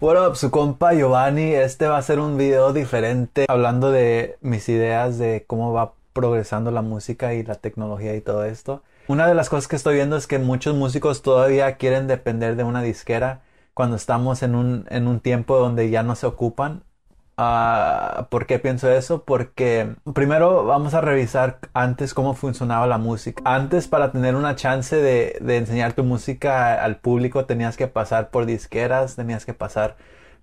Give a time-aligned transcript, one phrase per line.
[0.00, 1.54] What up, su compa Giovanni.
[1.54, 6.70] Este va a ser un video diferente hablando de mis ideas de cómo va progresando
[6.70, 8.84] la música y la tecnología y todo esto.
[9.08, 12.62] Una de las cosas que estoy viendo es que muchos músicos todavía quieren depender de
[12.62, 13.40] una disquera
[13.74, 16.84] cuando estamos en un, en un tiempo donde ya no se ocupan
[17.38, 19.22] Uh, ¿Por qué pienso eso?
[19.22, 23.40] Porque primero vamos a revisar antes cómo funcionaba la música.
[23.46, 28.30] Antes para tener una chance de, de, enseñar tu música al público tenías que pasar
[28.30, 29.96] por disqueras, tenías que pasar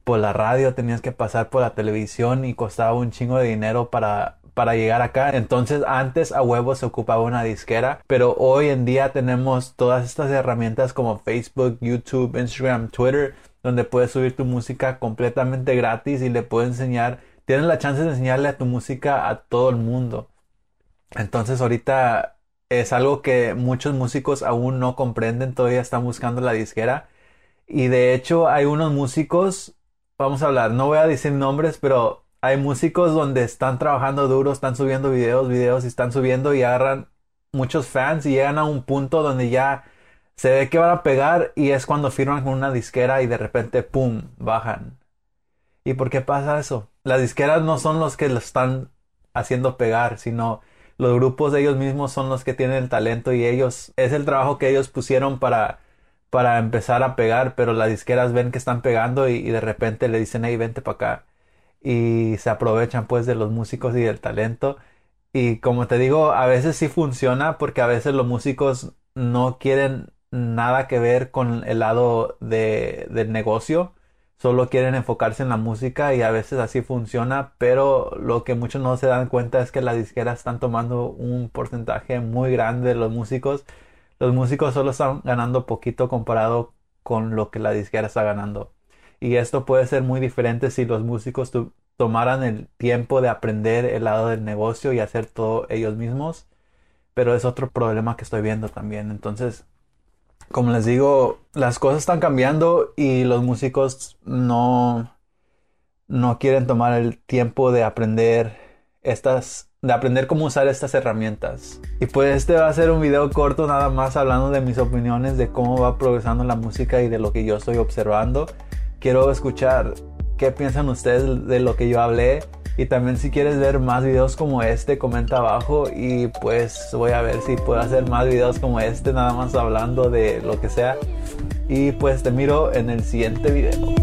[0.05, 3.89] por la radio, tenías que pasar por la televisión y costaba un chingo de dinero
[3.89, 5.29] para, para llegar acá.
[5.29, 10.31] Entonces antes a huevo se ocupaba una disquera, pero hoy en día tenemos todas estas
[10.31, 16.43] herramientas como Facebook, YouTube, Instagram, Twitter donde puedes subir tu música completamente gratis y le
[16.43, 20.29] puedes enseñar, tienes la chance de enseñarle a tu música a todo el mundo.
[21.15, 22.37] Entonces ahorita
[22.69, 27.09] es algo que muchos músicos aún no comprenden, todavía están buscando la disquera.
[27.67, 29.75] Y de hecho hay unos músicos,
[30.17, 34.51] vamos a hablar, no voy a decir nombres, pero hay músicos donde están trabajando duro,
[34.51, 37.07] están subiendo videos, videos y están subiendo y agarran
[37.51, 39.85] muchos fans y llegan a un punto donde ya
[40.35, 43.37] se ve que van a pegar y es cuando firman con una disquera y de
[43.37, 44.97] repente, ¡pum!, bajan.
[45.83, 46.89] ¿Y por qué pasa eso?
[47.03, 48.89] Las disqueras no son los que lo están
[49.33, 50.61] haciendo pegar, sino
[50.97, 54.25] los grupos de ellos mismos son los que tienen el talento y ellos, es el
[54.25, 55.79] trabajo que ellos pusieron para,
[56.29, 60.19] para empezar a pegar, pero las disqueras ven que están pegando y, de repente le
[60.19, 61.23] dicen, hey, vente para acá.
[61.85, 64.77] Y se aprovechan pues de los músicos y del talento.
[65.33, 70.11] Y como te digo, a veces sí funciona porque a veces los músicos no quieren
[70.31, 73.93] nada que ver con el lado de, del negocio.
[74.37, 78.81] Solo quieren enfocarse en la música y a veces así funciona, pero lo que muchos
[78.81, 82.95] no se dan cuenta es que las disqueras están tomando un porcentaje muy grande de
[82.95, 83.65] los músicos.
[84.19, 88.74] Los músicos solo están ganando poquito comparado con lo que la disquera está ganando.
[89.25, 91.51] Y esto puede ser muy diferente si los músicos
[91.97, 96.45] tomaran el tiempo de aprender el lado del negocio y hacer todo ellos mismos.
[97.15, 99.09] Pero es otro problema que estoy viendo también.
[99.09, 99.65] Entonces,
[100.51, 105.11] como les digo, las cosas están cambiando y los músicos no,
[106.07, 108.55] no quieren tomar el tiempo de aprender
[109.01, 111.81] estas, de aprender cómo usar estas herramientas.
[111.99, 115.35] Y pues este va a ser un video corto nada más hablando de mis opiniones
[115.35, 118.45] de cómo va progresando la música y de lo que yo estoy observando.
[119.05, 119.93] Quiero escuchar
[120.35, 122.39] qué piensan ustedes de lo que yo hablé
[122.75, 127.21] y también si quieres ver más videos como este, comenta abajo y pues voy a
[127.21, 130.97] ver si puedo hacer más videos como este, nada más hablando de lo que sea.
[131.69, 133.94] Y pues te miro en el siguiente video.